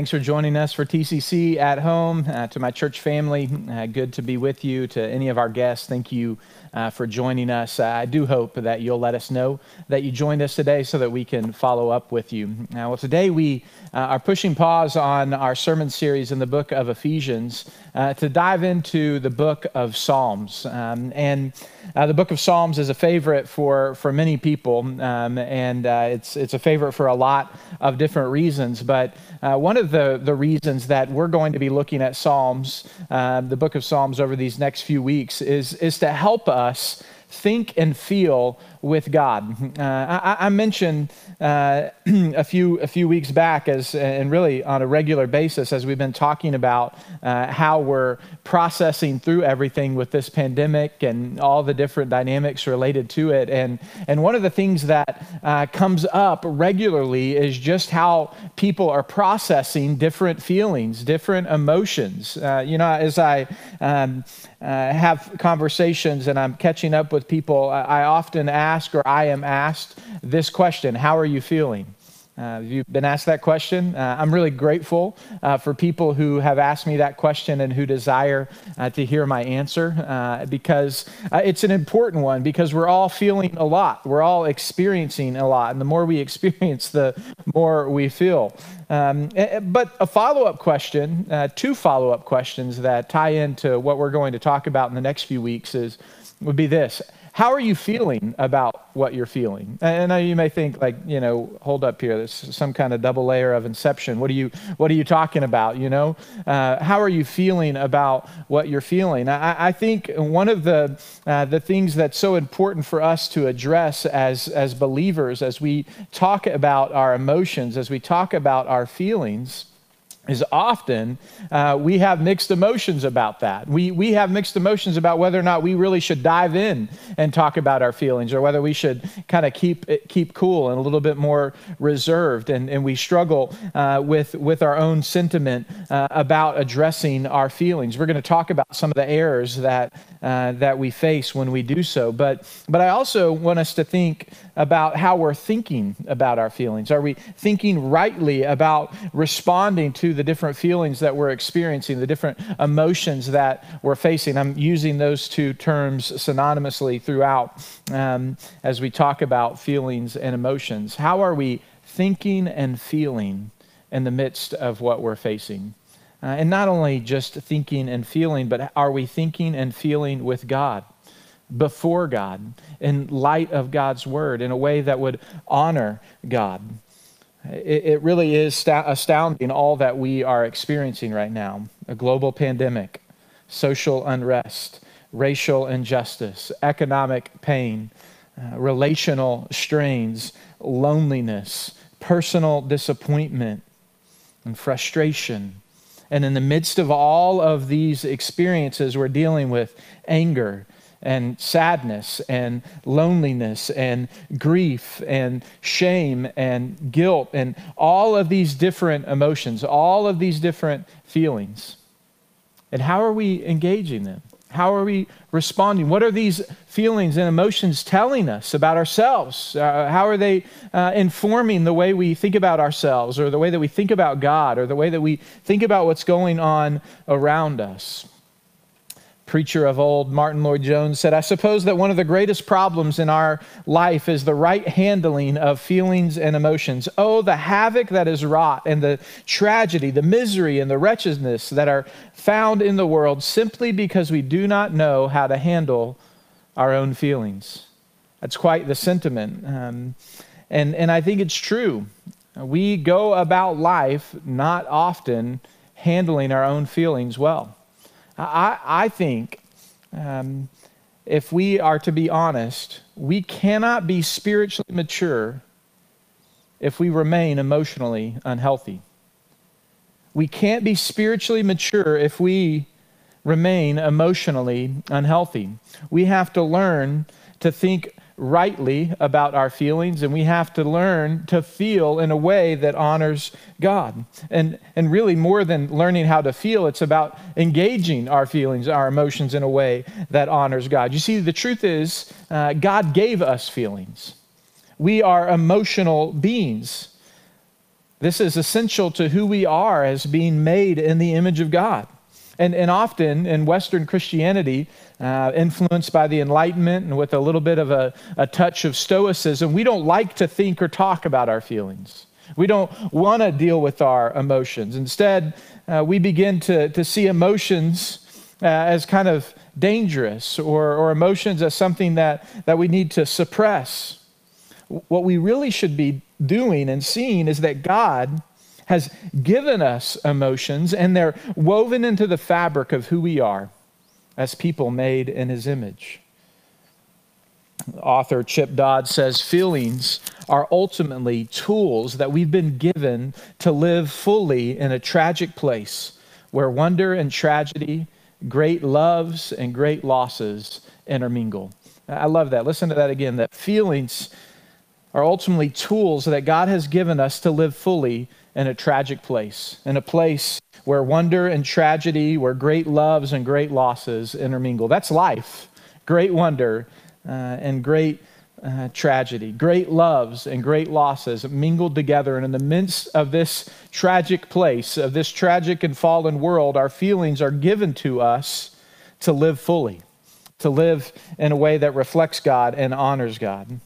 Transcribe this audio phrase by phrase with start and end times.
[0.00, 2.24] Thanks for joining us for TCC at home.
[2.26, 4.86] Uh, to my church family, uh, good to be with you.
[4.86, 6.38] To any of our guests, thank you
[6.72, 7.80] uh, for joining us.
[7.80, 9.58] Uh, I do hope that you'll let us know
[9.88, 12.46] that you joined us today so that we can follow up with you.
[12.72, 16.72] Uh, well, today we uh, are pushing pause on our sermon series in the book
[16.72, 17.70] of Ephesians
[18.16, 20.64] to dive into the book of Psalms.
[20.66, 21.52] Um, and
[21.94, 26.54] the book of Psalms is a favorite for, for many people, um, and it's, it's
[26.54, 28.82] a favorite for a lot of different reasons.
[28.82, 33.40] But one of the, the reasons that we're going to be looking at Psalms, uh,
[33.40, 36.59] the book of Psalms, over these next few weeks is, is to help us
[37.30, 39.78] think and feel with God.
[39.78, 44.82] Uh, I, I, mentioned uh, a few a few weeks back, as and really on
[44.82, 48.18] a regular basis, as we've been talking about uh, how we're
[48.50, 53.48] processing through everything with this pandemic and all the different dynamics related to it.
[53.48, 58.90] And and one of the things that uh, comes up regularly is just how people
[58.90, 62.36] are processing different feelings, different emotions.
[62.36, 63.46] Uh, you know, as I
[63.80, 64.24] um,
[64.60, 69.44] uh, have conversations and I'm catching up with people, I, often ask or I am
[69.44, 71.94] asked this question How are you feeling?
[72.40, 73.94] Uh, have you been asked that question?
[73.94, 77.84] Uh, I'm really grateful uh, for people who have asked me that question and who
[77.84, 82.88] desire uh, to hear my answer uh, because uh, it's an important one because we're
[82.88, 84.06] all feeling a lot.
[84.06, 85.72] We're all experiencing a lot.
[85.72, 87.14] And the more we experience, the
[87.54, 88.56] more we feel.
[88.88, 89.28] Um,
[89.64, 94.32] but a follow up question, two follow up questions that tie into what we're going
[94.32, 95.98] to talk about in the next few weeks is
[96.40, 97.02] would be this
[97.40, 99.78] how are you feeling about what you're feeling?
[99.80, 102.18] And you may think, like, you know, hold up here.
[102.18, 104.20] There's some kind of double layer of inception.
[104.20, 105.78] What are you, what are you talking about?
[105.78, 109.26] You know, uh, how are you feeling about what you're feeling?
[109.26, 113.46] I, I think one of the uh, the things that's so important for us to
[113.46, 118.84] address as as believers, as we talk about our emotions, as we talk about our
[118.84, 119.69] feelings
[120.30, 121.18] is often
[121.50, 123.68] uh, we have mixed emotions about that.
[123.68, 127.32] We, we have mixed emotions about whether or not we really should dive in and
[127.32, 130.82] talk about our feelings or whether we should kind of keep, keep cool and a
[130.82, 132.50] little bit more reserved.
[132.50, 137.98] And, and we struggle uh, with, with our own sentiment uh, about addressing our feelings.
[137.98, 139.92] We're going to talk about some of the errors that,
[140.22, 142.12] uh, that we face when we do so.
[142.12, 144.28] But, but I also want us to think
[144.60, 146.90] about how we're thinking about our feelings.
[146.90, 152.38] Are we thinking rightly about responding to the different feelings that we're experiencing, the different
[152.58, 154.36] emotions that we're facing?
[154.36, 160.96] I'm using those two terms synonymously throughout um, as we talk about feelings and emotions.
[160.96, 163.52] How are we thinking and feeling
[163.90, 165.72] in the midst of what we're facing?
[166.22, 170.46] Uh, and not only just thinking and feeling, but are we thinking and feeling with
[170.46, 170.84] God?
[171.56, 176.62] Before God, in light of God's word, in a way that would honor God.
[177.44, 183.02] It, it really is astounding all that we are experiencing right now a global pandemic,
[183.48, 184.80] social unrest,
[185.12, 187.90] racial injustice, economic pain,
[188.38, 193.62] uh, relational strains, loneliness, personal disappointment,
[194.44, 195.56] and frustration.
[196.10, 200.66] And in the midst of all of these experiences, we're dealing with anger
[201.02, 204.08] and sadness and loneliness and
[204.38, 210.86] grief and shame and guilt and all of these different emotions, all of these different
[211.04, 211.76] feelings.
[212.72, 214.22] And how are we engaging them?
[214.50, 215.88] How are we responding?
[215.88, 219.54] What are these feelings and emotions telling us about ourselves?
[219.54, 223.50] Uh, how are they uh, informing the way we think about ourselves or the way
[223.50, 226.82] that we think about God or the way that we think about what's going on
[227.06, 228.08] around us?
[229.30, 233.08] Preacher of old, Martyn Lloyd-Jones, said, I suppose that one of the greatest problems in
[233.08, 236.88] our life is the right handling of feelings and emotions.
[236.98, 241.68] Oh, the havoc that is wrought and the tragedy, the misery, and the wretchedness that
[241.68, 245.96] are found in the world simply because we do not know how to handle
[246.56, 247.68] our own feelings.
[248.18, 249.46] That's quite the sentiment.
[249.46, 249.94] Um,
[250.50, 251.86] and, and I think it's true.
[252.36, 255.38] We go about life not often
[255.74, 257.56] handling our own feelings well.
[258.18, 259.40] I, I think
[259.92, 260.48] um,
[261.06, 265.42] if we are to be honest, we cannot be spiritually mature
[266.60, 268.82] if we remain emotionally unhealthy.
[270.12, 272.66] We can't be spiritually mature if we
[273.24, 275.50] remain emotionally unhealthy.
[275.88, 277.06] We have to learn
[277.40, 282.16] to think rightly about our feelings, and we have to learn to feel in a
[282.16, 284.04] way that honors God.
[284.30, 288.88] And, and really, more than learning how to feel, it's about engaging our feelings, our
[288.88, 290.92] emotions in a way that honors God.
[290.92, 294.14] You see, the truth is, uh, God gave us feelings.
[294.78, 296.88] We are emotional beings.
[298.00, 301.88] This is essential to who we are as being made in the image of God.
[302.40, 304.66] And, and often in Western Christianity,
[304.98, 308.74] uh, influenced by the Enlightenment and with a little bit of a, a touch of
[308.76, 312.06] Stoicism, we don't like to think or talk about our feelings.
[312.36, 314.74] We don't want to deal with our emotions.
[314.74, 315.34] Instead,
[315.68, 318.06] uh, we begin to, to see emotions
[318.40, 323.04] uh, as kind of dangerous or, or emotions as something that, that we need to
[323.04, 324.02] suppress.
[324.68, 328.22] What we really should be doing and seeing is that God
[328.70, 328.88] has
[329.20, 333.50] given us emotions, and they're woven into the fabric of who we are
[334.16, 336.00] as people made in his image.
[337.82, 344.56] Author Chip Dodd says feelings are ultimately tools that we've been given to live fully
[344.56, 345.98] in a tragic place
[346.30, 347.88] where wonder and tragedy,
[348.28, 351.52] great loves and great losses intermingle.
[351.88, 352.46] I love that.
[352.46, 354.10] Listen to that again that feelings
[354.94, 359.58] are ultimately tools that God has given us to live fully in a tragic place,
[359.64, 364.68] in a place where wonder and tragedy, where great loves and great losses intermingle.
[364.68, 365.48] That's life.
[365.86, 366.68] Great wonder
[367.08, 368.02] uh, and great
[368.42, 372.16] uh, tragedy, great loves and great losses mingled together.
[372.16, 376.68] And in the midst of this tragic place, of this tragic and fallen world, our
[376.68, 378.56] feelings are given to us
[379.00, 379.82] to live fully,
[380.38, 383.60] to live in a way that reflects God and honors God.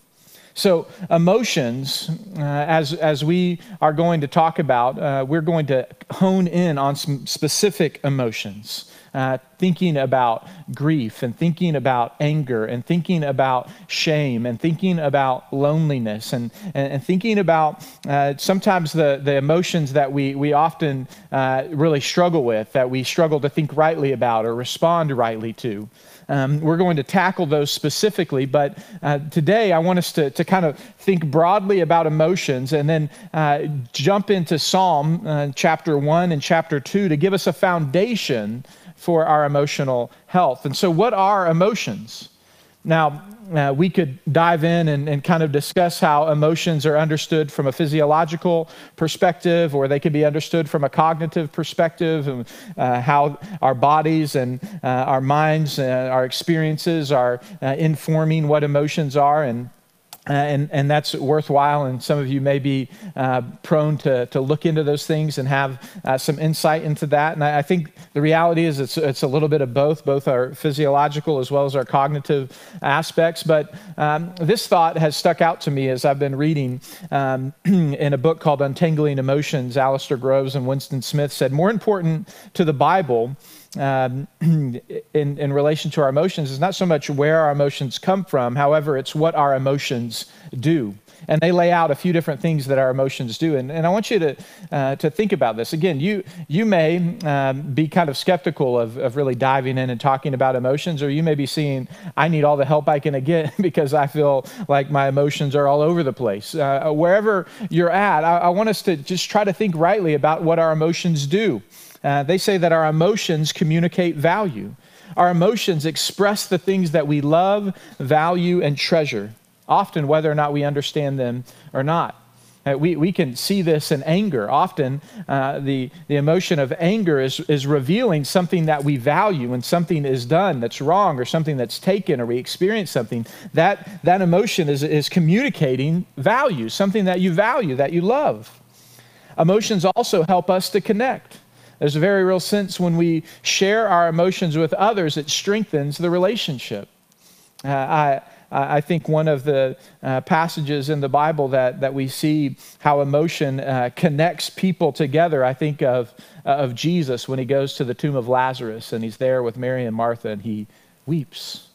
[0.57, 5.87] So, emotions, uh, as, as we are going to talk about, uh, we're going to
[6.13, 8.91] hone in on some specific emotions.
[9.13, 15.53] Uh, thinking about grief and thinking about anger and thinking about shame and thinking about
[15.53, 21.07] loneliness and, and, and thinking about uh, sometimes the, the emotions that we, we often
[21.31, 25.89] uh, really struggle with, that we struggle to think rightly about or respond rightly to.
[26.29, 30.45] Um, we're going to tackle those specifically, but uh, today I want us to, to
[30.45, 36.33] kind of think broadly about emotions and then uh, jump into Psalm uh, chapter 1
[36.33, 38.65] and chapter 2 to give us a foundation
[38.97, 40.65] for our emotional health.
[40.65, 42.31] And so, what are emotions?
[42.85, 47.51] Now, uh, we could dive in and, and, kind of discuss how emotions are understood
[47.53, 53.01] from a physiological perspective, or they can be understood from a cognitive perspective, and uh,
[53.01, 59.17] how our bodies and uh, our minds, uh, our experiences are uh, informing what emotions
[59.17, 59.45] are.
[59.45, 59.71] And
[60.29, 64.41] uh, and, and that's worthwhile, and some of you may be uh, prone to, to
[64.41, 67.35] look into those things and have uh, some insight into that.
[67.35, 70.27] And I, I, think the reality is it's, it's a little bit of both, both
[70.27, 73.43] our physiological as well as our cognitive aspects.
[73.43, 76.81] But um, this thought has stuck out to me as I've been reading
[77.11, 79.77] um, in a book called Untangling Emotions.
[79.77, 83.37] Alasdair Groves and Winston Smith said, More important to the Bible
[83.77, 84.81] um, in,
[85.13, 88.97] in relation to our emotions is not so much where our emotions come from, however,
[88.97, 90.27] it's what our emotions
[90.59, 90.95] do.
[91.29, 93.57] And they lay out a few different things that our emotions do.
[93.57, 94.37] And, and I want you to,
[94.71, 95.73] uh, to think about this.
[95.73, 100.01] Again, you, you may um, be kind of skeptical of, of really diving in and
[100.01, 103.23] talking about emotions, or you may be seeing, I need all the help I can
[103.25, 106.55] get because I feel like my emotions are all over the place.
[106.55, 110.43] Uh, wherever you're at, I, I want us to just try to think rightly about
[110.43, 111.63] what our emotions do.
[112.05, 114.77] Uh, they say that our emotions communicate value.
[115.17, 119.33] Our emotions express the things that we love, value, and treasure,
[119.67, 122.21] often whether or not we understand them or not.
[122.67, 124.51] Uh, we, we can see this in anger.
[124.51, 129.63] Often, uh, the, the emotion of anger is, is revealing something that we value when
[129.63, 133.27] something is done that's wrong or something that's taken or we experience something.
[133.53, 138.61] That, that emotion is, is communicating value, something that you value, that you love.
[139.39, 141.39] Emotions also help us to connect.
[141.79, 146.11] There's a very real sense when we share our emotions with others, it strengthens the
[146.11, 146.89] relationship.
[147.65, 152.07] Uh, I, I think one of the uh, passages in the Bible that, that we
[152.07, 156.15] see how emotion uh, connects people together, I think of,
[156.47, 159.57] uh, of Jesus when he goes to the tomb of Lazarus and he's there with
[159.57, 160.69] Mary and Martha and he
[161.05, 161.69] weeps.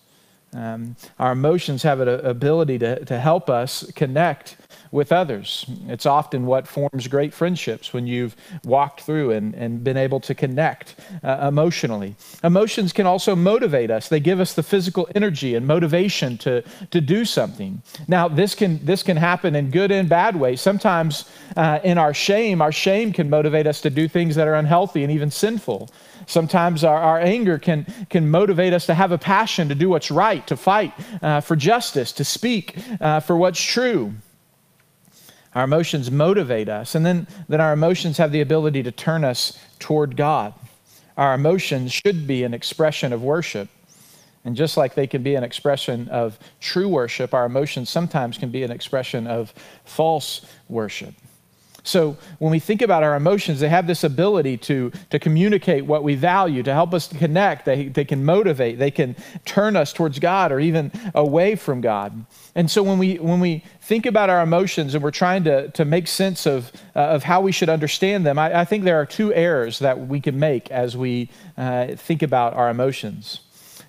[0.54, 4.56] Um, our emotions have an ability to, to help us connect
[4.92, 5.66] with others.
[5.88, 10.34] It's often what forms great friendships when you've walked through and, and been able to
[10.34, 12.16] connect uh, emotionally.
[12.44, 17.02] Emotions can also motivate us, they give us the physical energy and motivation to, to
[17.02, 17.82] do something.
[18.08, 20.62] Now, this can, this can happen in good and bad ways.
[20.62, 24.56] Sometimes uh, in our shame, our shame can motivate us to do things that are
[24.56, 25.90] unhealthy and even sinful.
[26.26, 30.12] Sometimes our, our anger can, can motivate us to have a passion to do what's
[30.12, 34.14] right, to fight uh, for justice, to speak uh, for what's true.
[35.56, 39.58] Our emotions motivate us, and then, then our emotions have the ability to turn us
[39.80, 40.54] toward God.
[41.18, 43.68] Our emotions should be an expression of worship.
[44.46, 48.52] And just like they can be an expression of true worship, our emotions sometimes can
[48.52, 49.54] be an expression of
[49.84, 51.14] false worship.
[51.90, 56.04] So when we think about our emotions, they have this ability to, to communicate what
[56.04, 57.66] we value, to help us connect.
[57.66, 62.26] They, they can motivate, they can turn us towards God or even away from God.
[62.54, 65.84] And so when we, when we think about our emotions and we're trying to, to
[65.84, 69.06] make sense of, uh, of how we should understand them, I, I, think there are
[69.06, 73.40] two errors that we can make as we uh, think about our emotions.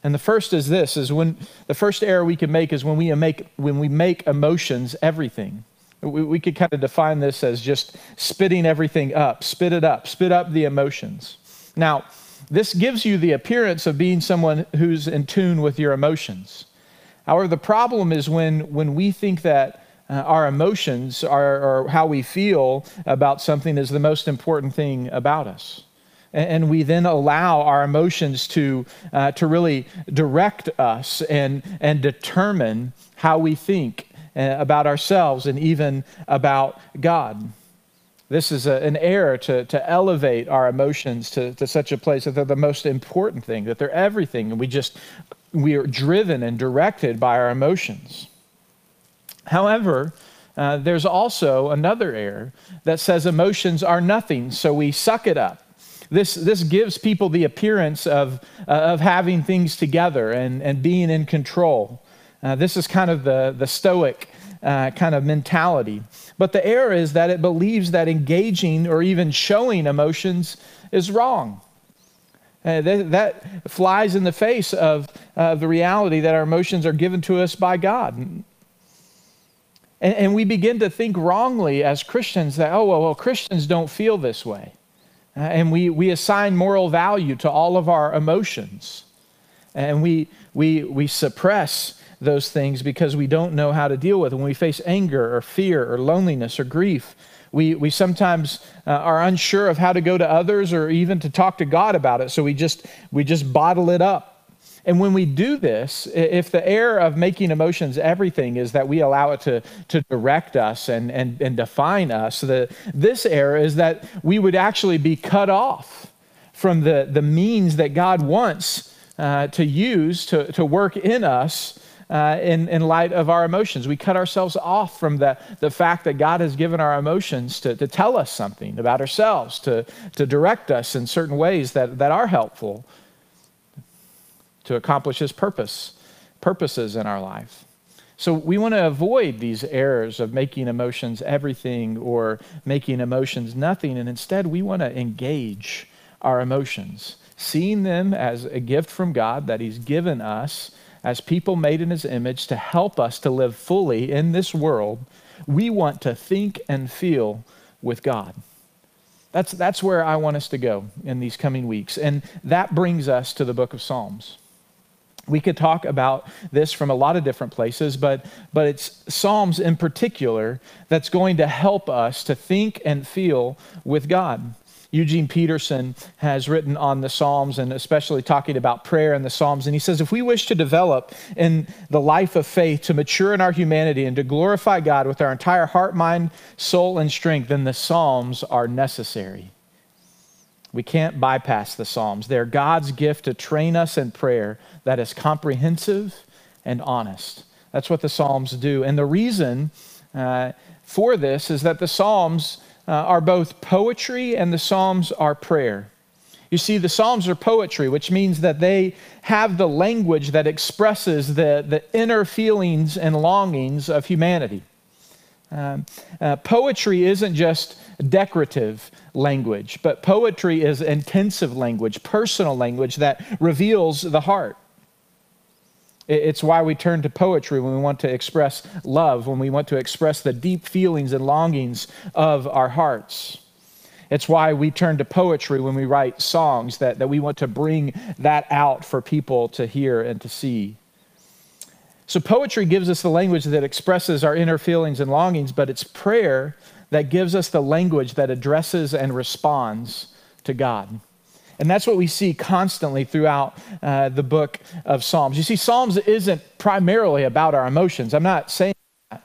[0.02, 2.97] And the first is this is when the first error we can make is when
[2.97, 5.64] we make when we make emotions everything.
[6.02, 10.09] We, we could kind of define this as just spitting everything up, spit it up,
[10.09, 11.37] spit up the emotions.
[11.76, 12.04] Now,
[12.50, 16.64] this gives you the appearance of being someone who's in tune with your emotions.
[17.26, 22.07] However, the problem is when, when we think that uh, our emotions are, or how
[22.07, 25.85] we feel about something is the most important thing about us.
[26.33, 32.00] And, and we then allow our emotions to, uh, to really direct us and, and
[32.00, 37.53] determine how we think about ourselves and even about God.
[38.29, 42.25] This is a, an error to, to elevate our emotions to, to such a place
[42.25, 44.97] that they're the most important thing, that they're everything, and we just
[45.53, 48.29] we are driven and directed by our emotions.
[49.47, 50.13] However,
[50.57, 52.53] uh, there's also another error
[52.85, 55.65] that says emotions are nothing, so we suck it up.
[56.11, 61.09] This, this gives people the appearance of, uh, of having things together and, and being
[61.09, 62.03] in control.
[62.42, 64.28] Uh, this is kind of the, the Stoic
[64.62, 66.02] uh, kind of mentality.
[66.38, 70.56] But the error is that it believes that engaging or even showing emotions
[70.92, 71.61] is wrong.
[72.64, 77.23] Uh, that, that, flies in the face of the reality that our emotions are given
[77.23, 78.16] to us by God.
[78.16, 78.44] And,
[80.00, 84.16] and, we begin to think wrongly as Christians that, oh, well, well Christians don't feel
[84.18, 84.73] this way.
[85.37, 89.04] Uh, and we, we assign moral value to all of our emotions.
[89.75, 94.33] And we, we, we suppress those things because we don't know how to deal with
[94.33, 94.37] it.
[94.37, 97.17] When we face anger or fear or loneliness or grief,
[97.53, 101.31] we, we sometimes uh, are unsure of how to go to others or even to
[101.31, 104.37] talk to God about it, so we just, we just bottle it up.
[104.85, 109.00] And when we do this, if the error of making emotions everything is that we
[109.00, 113.77] allow it to, to direct us and, and, and define us, the, this error is
[113.77, 116.12] that we would actually be cut off
[116.53, 121.79] from the, the means that God wants uh, to use to, to work in us
[122.11, 123.87] uh, in, in light of our emotions.
[123.87, 127.76] We cut ourselves off from the, the fact that God has given our emotions to,
[127.76, 129.87] to tell us something about ourselves, to,
[130.17, 132.85] to direct us in certain ways that, that are helpful
[134.64, 135.95] to accomplish His purpose,
[136.40, 137.64] purposes in our life.
[138.17, 143.97] So we want to avoid these errors of making emotions everything or making emotions nothing,
[143.97, 145.88] and instead we want to engage
[146.21, 151.57] our emotions, seeing them as a gift from God that He's given us as people
[151.57, 155.04] made in his image to help us to live fully in this world,
[155.47, 157.45] we want to think and feel
[157.83, 158.35] with God.
[159.33, 161.97] That's, that's where I want us to go in these coming weeks.
[161.97, 164.38] And that brings us to the book of Psalms.
[165.28, 169.61] We could talk about this from a lot of different places, but, but it's Psalms
[169.61, 174.54] in particular that's going to help us to think and feel with God.
[174.92, 179.66] Eugene Peterson has written on the Psalms and especially talking about prayer in the Psalms.
[179.66, 183.32] And he says, if we wish to develop in the life of faith, to mature
[183.32, 187.49] in our humanity, and to glorify God with our entire heart, mind, soul, and strength,
[187.49, 189.52] then the Psalms are necessary.
[190.73, 192.28] We can't bypass the Psalms.
[192.28, 196.14] They're God's gift to train us in prayer that is comprehensive
[196.64, 197.44] and honest.
[197.73, 198.82] That's what the Psalms do.
[198.82, 199.70] And the reason
[200.14, 202.59] uh, for this is that the Psalms
[202.89, 205.91] uh, are both poetry and the Psalms are prayer.
[206.51, 211.35] You see, the Psalms are poetry, which means that they have the language that expresses
[211.35, 214.63] the, the inner feelings and longings of humanity.
[215.53, 215.87] Um,
[216.21, 217.77] uh, poetry isn't just
[218.09, 224.57] decorative language, but poetry is intensive language, personal language that reveals the heart.
[226.11, 229.69] It's why we turn to poetry when we want to express love, when we want
[229.69, 231.87] to express the deep feelings and longings
[232.17, 233.38] of our hearts.
[234.11, 237.47] It's why we turn to poetry when we write songs, that, that we want to
[237.47, 240.76] bring that out for people to hear and to see.
[242.09, 245.85] So, poetry gives us the language that expresses our inner feelings and longings, but it's
[245.85, 246.57] prayer
[246.90, 250.09] that gives us the language that addresses and responds
[250.43, 250.99] to God.
[251.61, 255.37] And that's what we see constantly throughout uh, the book of Psalms.
[255.37, 258.14] You see, Psalms isn't primarily about our emotions.
[258.14, 258.73] I'm not saying
[259.11, 259.23] that.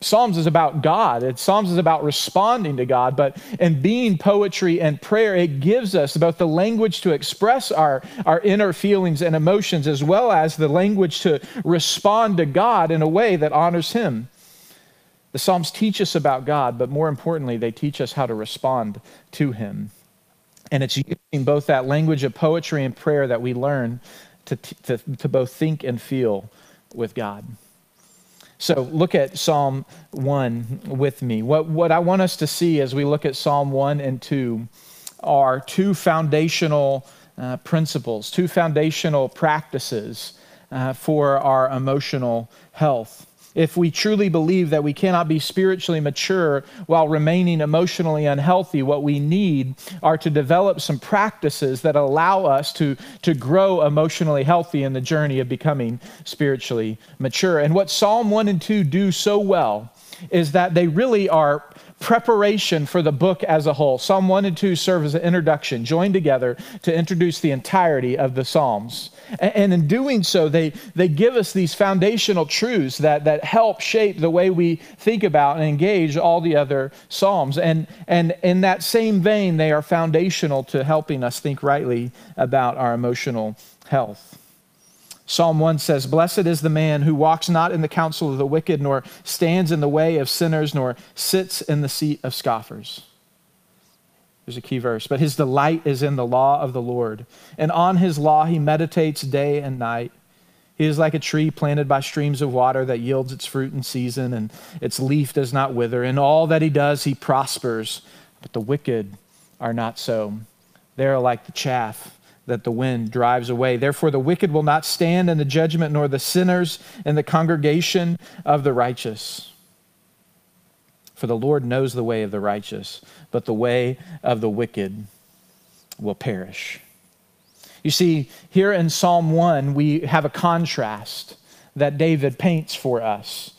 [0.00, 1.38] Psalms is about God.
[1.38, 6.16] Psalms is about responding to God, but in being poetry and prayer, it gives us
[6.16, 10.68] both the language to express our, our inner feelings and emotions, as well as the
[10.68, 14.30] language to respond to God in a way that honors Him.
[15.32, 19.02] The Psalms teach us about God, but more importantly, they teach us how to respond
[19.32, 19.90] to Him.
[20.70, 24.00] And it's using both that language of poetry and prayer that we learn
[24.46, 26.50] to, to, to both think and feel
[26.94, 27.44] with God.
[28.58, 31.42] So look at Psalm 1 with me.
[31.42, 34.68] What, what I want us to see as we look at Psalm 1 and 2
[35.22, 37.06] are two foundational
[37.38, 40.34] uh, principles, two foundational practices
[40.70, 46.64] uh, for our emotional health if we truly believe that we cannot be spiritually mature
[46.86, 52.72] while remaining emotionally unhealthy, what we need are to develop some practices that allow us
[52.74, 57.58] to, to grow emotionally healthy in the journey of becoming spiritually mature.
[57.58, 59.92] And what Psalm 1 and 2 do so well
[60.30, 61.64] is that they really are
[62.00, 63.98] preparation for the book as a whole.
[63.98, 68.34] Psalm 1 and 2 serve as an introduction, joined together to introduce the entirety of
[68.34, 69.10] the Psalms.
[69.38, 74.18] And in doing so, they, they give us these foundational truths that, that help shape
[74.18, 77.58] the way we think about and engage all the other Psalms.
[77.58, 82.78] And, and in that same vein, they are foundational to helping us think rightly about
[82.78, 83.56] our emotional
[83.88, 84.39] health.
[85.30, 88.44] Psalm 1 says, Blessed is the man who walks not in the counsel of the
[88.44, 93.02] wicked, nor stands in the way of sinners, nor sits in the seat of scoffers.
[94.44, 95.06] There's a key verse.
[95.06, 98.58] But his delight is in the law of the Lord, and on his law he
[98.58, 100.10] meditates day and night.
[100.74, 103.84] He is like a tree planted by streams of water that yields its fruit in
[103.84, 106.02] season, and its leaf does not wither.
[106.02, 108.02] In all that he does, he prospers.
[108.42, 109.16] But the wicked
[109.60, 110.40] are not so.
[110.96, 112.16] They are like the chaff
[112.50, 113.76] that the wind drives away.
[113.76, 118.18] Therefore, the wicked will not stand in the judgment, nor the sinners in the congregation
[118.44, 119.52] of the righteous.
[121.14, 125.06] For the Lord knows the way of the righteous, but the way of the wicked
[125.98, 126.80] will perish.
[127.82, 131.36] You see, here in Psalm 1, we have a contrast
[131.76, 133.52] that David paints for us.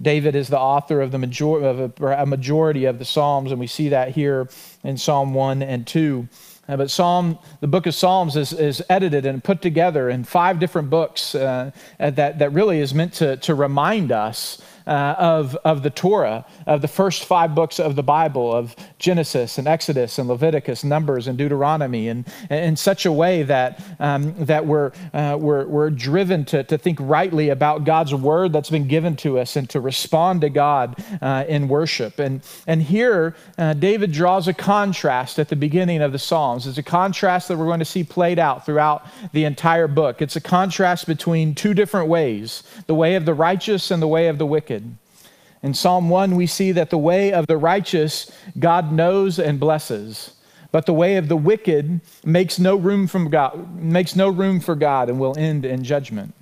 [0.00, 3.60] David is the author of, the major- of a, a majority of the Psalms, and
[3.60, 4.48] we see that here
[4.82, 6.26] in Psalm 1 and 2.
[6.70, 10.60] Uh, but Psalm, the book of Psalms is, is edited and put together in five
[10.60, 15.82] different books uh, that, that really is meant to, to remind us uh, of, of
[15.82, 20.28] the Torah, of the first five books of the Bible, of Genesis and Exodus and
[20.28, 25.66] Leviticus, Numbers and Deuteronomy, and in such a way that, um, that we're, uh, we're,
[25.66, 29.68] we're driven to, to think rightly about God's word that's been given to us and
[29.70, 32.18] to respond to God uh, in worship.
[32.18, 36.66] And, and here, uh, David draws a contrast at the beginning of the Psalms.
[36.66, 40.22] It's a contrast that we're going to see played out throughout the entire book.
[40.22, 44.28] It's a contrast between two different ways the way of the righteous and the way
[44.28, 44.69] of the wicked.
[44.70, 50.34] In Psalm 1, we see that the way of the righteous God knows and blesses,
[50.72, 54.74] but the way of the wicked makes no room, from God, makes no room for
[54.74, 56.34] God and will end in judgment.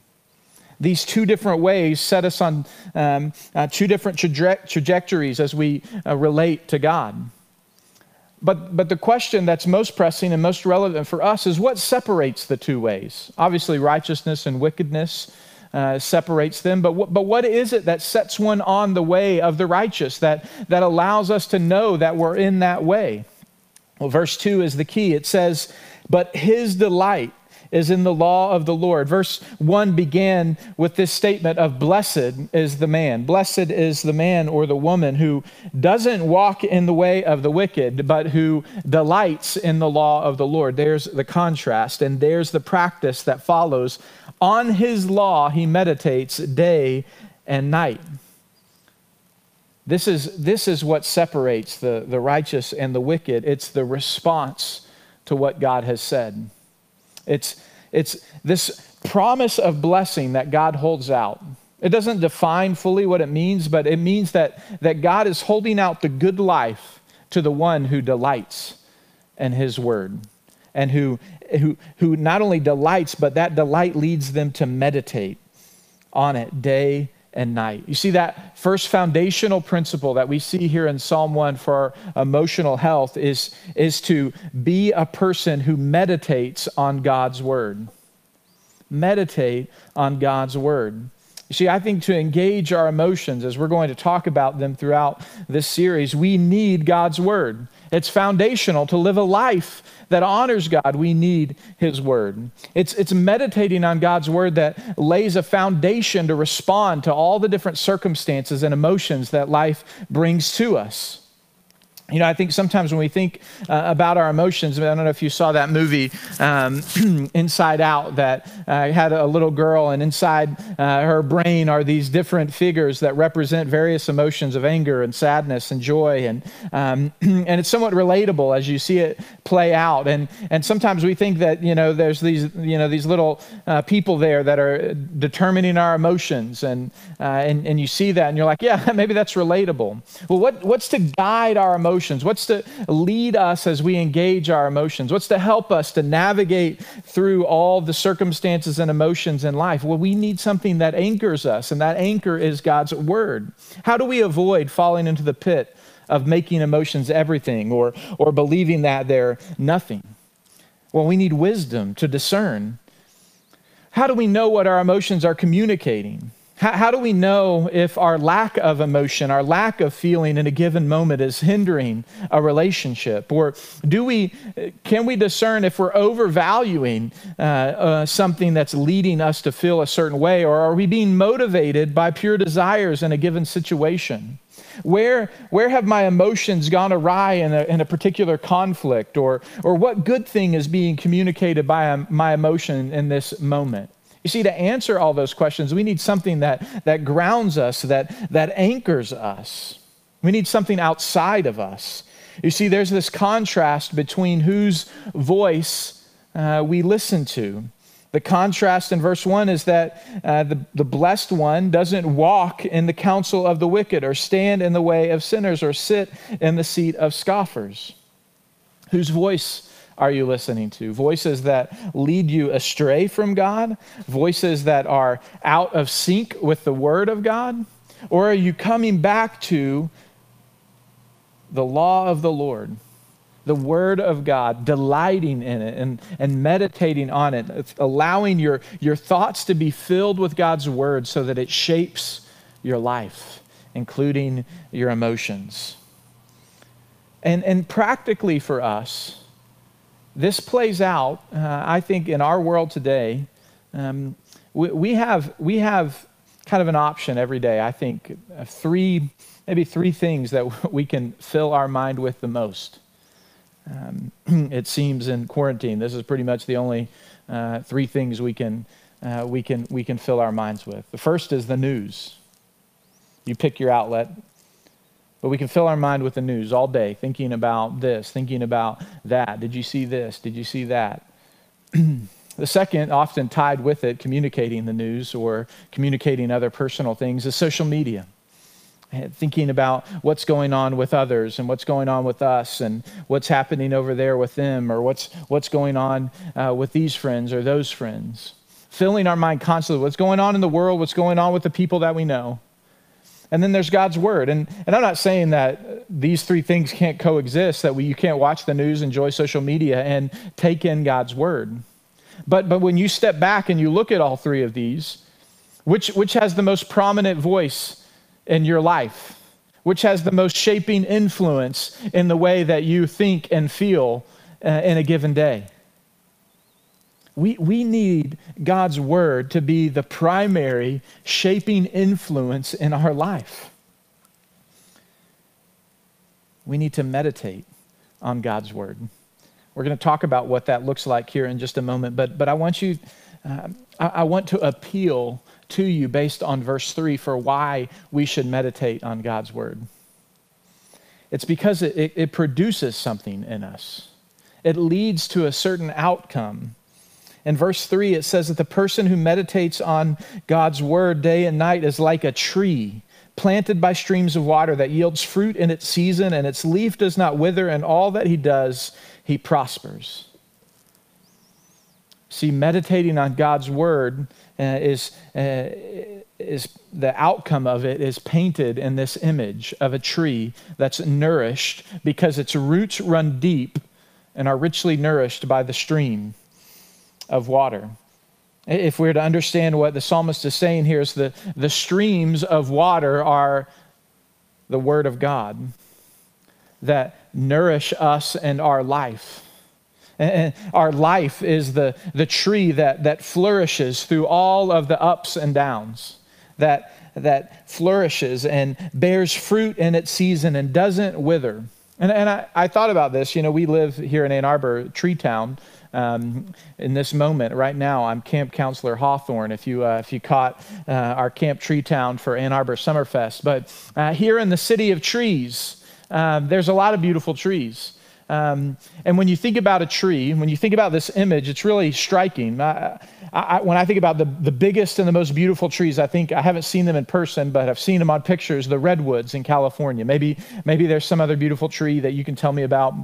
[0.81, 2.65] These two different ways set us on
[2.95, 7.31] um, uh, two different traje- trajectories as we uh, relate to God.
[8.41, 12.47] But, but the question that's most pressing and most relevant for us is what separates
[12.47, 13.33] the two ways?
[13.37, 15.33] Obviously, righteousness and wickedness
[15.73, 16.83] uh, separates them.
[16.83, 20.19] But, w- but what is it that sets one on the way of the righteous,
[20.19, 23.25] that, that allows us to know that we're in that way?
[23.99, 25.15] Well, verse 2 is the key.
[25.15, 25.73] It says,
[26.09, 27.33] But his delight
[27.71, 29.09] is in the law of the Lord.
[29.09, 33.25] Verse 1 began with this statement of blessed is the man.
[33.25, 35.45] Blessed is the man or the woman who
[35.79, 40.39] doesn't walk in the way of the wicked, but who delights in the law of
[40.39, 40.77] the Lord.
[40.77, 43.99] There's the contrast, and there's the practice that follows.
[44.41, 47.05] On his law he meditates day
[47.47, 48.01] and night.
[49.87, 53.45] This is, this is what separates the, the righteous and the wicked.
[53.47, 54.87] It's the response
[55.25, 56.51] to what God has said.
[57.27, 57.57] It's,
[57.91, 61.43] it's this promise of blessing that God holds out.
[61.81, 65.79] It doesn't define fully what it means, but it means that, that God is holding
[65.79, 68.83] out the good life to the one who delights
[69.39, 70.19] in his word
[70.75, 71.19] and who,
[71.59, 75.39] who, who not only delights, but that delight leads them to meditate
[76.13, 77.85] on it day and night.
[77.87, 82.23] You see, that first foundational principle that we see here in Psalm 1 for our
[82.23, 84.33] emotional health is, is to
[84.63, 87.89] be a person who meditates on God's word.
[88.91, 91.11] Meditate on God's word.
[91.49, 94.75] You see, I think to engage our emotions, as we're going to talk about them
[94.75, 97.69] throughout this series, we need God's word.
[97.91, 100.97] It's foundational to live a life that honors God.
[100.97, 102.51] We need His word.
[102.75, 107.49] It's, it's meditating on God's word that lays a foundation to respond to all the
[107.49, 111.28] different circumstances and emotions that life brings to us.
[112.11, 115.11] You know, I think sometimes when we think uh, about our emotions, I don't know
[115.11, 116.81] if you saw that movie um,
[117.35, 122.09] Inside Out that uh, had a little girl, and inside uh, her brain are these
[122.09, 126.43] different figures that represent various emotions of anger and sadness and joy, and
[126.73, 130.09] um, and it's somewhat relatable as you see it play out.
[130.09, 133.83] And and sometimes we think that you know there's these you know these little uh,
[133.83, 136.91] people there that are determining our emotions, and
[137.21, 140.01] uh, and and you see that, and you're like, yeah, maybe that's relatable.
[140.31, 141.98] Well, what what's to guide our emotions?
[141.99, 142.25] Emotions?
[142.25, 145.13] What's to lead us as we engage our emotions?
[145.13, 149.83] What's to help us to navigate through all the circumstances and emotions in life?
[149.83, 153.51] Well, we need something that anchors us, and that anchor is God's word.
[153.83, 155.77] How do we avoid falling into the pit
[156.09, 160.05] of making emotions everything or, or believing that they're nothing?
[160.93, 162.79] Well, we need wisdom to discern.
[163.91, 166.31] How do we know what our emotions are communicating?
[166.59, 170.49] How, how, do we know if our lack of emotion, our lack of feeling in
[170.49, 173.31] a given moment is hindering a relationship?
[173.31, 173.55] Or
[173.87, 174.33] do we,
[174.83, 179.87] can we discern if we're overvaluing uh, uh, something that's leading us to feel a
[179.87, 180.45] certain way?
[180.45, 184.41] Or are we being motivated by pure desires in a given situation?
[184.83, 189.17] Where, where have my emotions gone awry in a, in a particular conflict?
[189.17, 193.91] Or, or what good thing is being communicated by a, my emotion in this moment?
[194.29, 198.15] You see, to answer all those questions, we need something that, that grounds us, that,
[198.31, 199.79] that anchors us.
[200.21, 202.03] We need something outside of us.
[202.45, 207.71] You see, there's this contrast between whose voice uh, we listen to.
[208.13, 212.85] The contrast in verse 1 is that uh, the, the blessed one doesn't walk in
[212.85, 216.57] the counsel of the wicked, or stand in the way of sinners, or sit in
[216.57, 217.95] the seat of scoffers.
[218.91, 220.93] Whose voice are you listening to?
[220.93, 223.77] Voices that lead you astray from God?
[224.07, 227.67] Voices that are out of sync with the Word of God?
[228.09, 229.91] Or are you coming back to
[231.51, 232.77] the law of the Lord,
[233.45, 238.97] the Word of God, delighting in it and, and meditating on it, allowing your, your
[238.97, 242.27] thoughts to be filled with God's Word so that it shapes
[242.63, 243.43] your life,
[243.75, 245.77] including your emotions?
[247.23, 249.25] And, and practically for us,
[250.19, 253.27] this plays out, uh, I think, in our world today.
[253.73, 254.17] Um,
[254.53, 256.09] we, we, have, we have
[256.45, 259.11] kind of an option every day, I think, uh, three,
[259.47, 262.81] maybe three things that we can fill our mind with the most.
[263.71, 266.89] Um, it seems in quarantine, this is pretty much the only
[267.29, 268.67] uh, three things we can,
[269.01, 270.91] uh, we, can, we can fill our minds with.
[270.91, 272.17] The first is the news.
[273.25, 274.11] You pick your outlet,
[275.21, 278.43] but we can fill our mind with the news all day, thinking about this, thinking
[278.43, 279.41] about that.
[279.41, 280.19] Did you see this?
[280.19, 281.11] Did you see that?
[281.73, 287.35] the second, often tied with it, communicating the news or communicating other personal things, is
[287.35, 288.07] social media.
[288.91, 293.29] Thinking about what's going on with others and what's going on with us and what's
[293.29, 297.43] happening over there with them or what's, what's going on uh, with these friends or
[297.43, 298.33] those friends.
[298.71, 301.51] Filling our mind constantly what's going on in the world, what's going on with the
[301.51, 302.39] people that we know.
[303.31, 304.29] And then there's God's word.
[304.29, 308.19] And, and I'm not saying that these three things can't coexist, that we, you can't
[308.19, 311.63] watch the news, enjoy social media, and take in God's word.
[312.27, 314.99] But, but when you step back and you look at all three of these,
[315.65, 317.85] which, which has the most prominent voice
[318.27, 319.21] in your life?
[319.63, 324.07] Which has the most shaping influence in the way that you think and feel
[324.43, 325.49] uh, in a given day?
[327.19, 333.51] We, we need God's word to be the primary shaping influence in our life.
[336.47, 337.45] We need to meditate
[338.01, 338.79] on God's word.
[339.57, 342.17] We're going to talk about what that looks like here in just a moment, but,
[342.17, 342.79] but I want you,
[343.29, 343.49] uh,
[343.81, 348.27] I, I want to appeal to you based on verse 3 for why we should
[348.27, 349.63] meditate on God's word.
[351.11, 353.89] It's because it, it, it produces something in us,
[354.45, 356.55] it leads to a certain outcome.
[357.29, 361.37] In verse 3, it says that the person who meditates on God's word day and
[361.37, 362.81] night is like a tree
[363.17, 366.97] planted by streams of water that yields fruit in its season, and its leaf does
[366.97, 368.73] not wither, and all that he does,
[369.05, 370.09] he prospers.
[372.09, 374.07] See, meditating on God's word
[374.41, 375.51] uh, is, uh,
[376.19, 381.63] is the outcome of it is painted in this image of a tree that's nourished
[381.85, 383.59] because its roots run deep
[384.15, 386.15] and are richly nourished by the stream
[387.09, 387.71] of water.
[388.47, 392.51] If we're to understand what the psalmist is saying here, is the, the streams of
[392.51, 393.47] water are
[394.49, 395.53] the Word of God
[396.63, 399.25] that nourish us and our life.
[399.99, 405.17] And our life is the, the tree that, that flourishes through all of the ups
[405.17, 405.99] and downs,
[406.39, 411.45] that, that flourishes and bears fruit in its season and doesn't wither.
[411.81, 413.17] And, and I, I thought about this.
[413.17, 415.39] You know, we live here in Ann Arbor, Tree Town.
[415.73, 419.33] Um, in this moment, right now, I'm Camp Counselor Hawthorne.
[419.33, 423.23] If you uh, if you caught uh, our Camp Tree Town for Ann Arbor Summerfest,
[423.23, 427.73] but uh, here in the city of trees, um, there's a lot of beautiful trees.
[428.11, 431.45] Um, and when you think about a tree, when you think about this image, it's
[431.45, 432.41] really striking.
[432.41, 432.79] I,
[433.13, 436.13] I, when I think about the, the biggest and the most beautiful trees, I think
[436.13, 439.25] I haven't seen them in person, but I've seen them on pictures, the redwoods in
[439.25, 439.85] California.
[439.85, 442.75] Maybe, maybe there's some other beautiful tree that you can tell me about.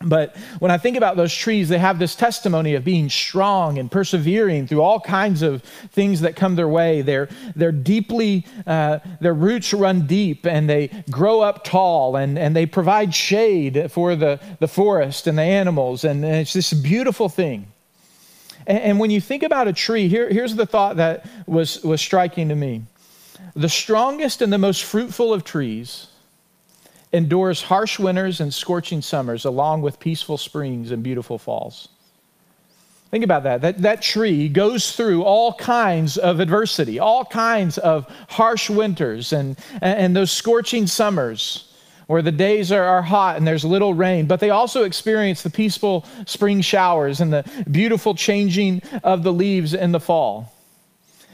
[0.00, 3.90] But when I think about those trees, they have this testimony of being strong and
[3.90, 7.02] persevering through all kinds of things that come their way.
[7.02, 12.54] They're, they're deeply, uh, their roots run deep and they grow up tall and, and
[12.54, 16.04] they provide shade for the, the forest and the animals.
[16.04, 17.68] And, and it's this beautiful thing.
[18.66, 22.00] And, and when you think about a tree, here, here's the thought that was, was
[22.00, 22.82] striking to me
[23.56, 26.08] the strongest and the most fruitful of trees
[27.14, 31.88] endures harsh winters and scorching summers, along with peaceful springs and beautiful falls.
[33.10, 33.60] Think about that.
[33.62, 33.78] that.
[33.82, 40.16] That tree goes through all kinds of adversity, all kinds of harsh winters and, and
[40.16, 41.72] those scorching summers
[42.06, 45.50] where the days are, are hot and there's little rain, but they also experience the
[45.50, 50.53] peaceful spring showers and the beautiful changing of the leaves in the fall.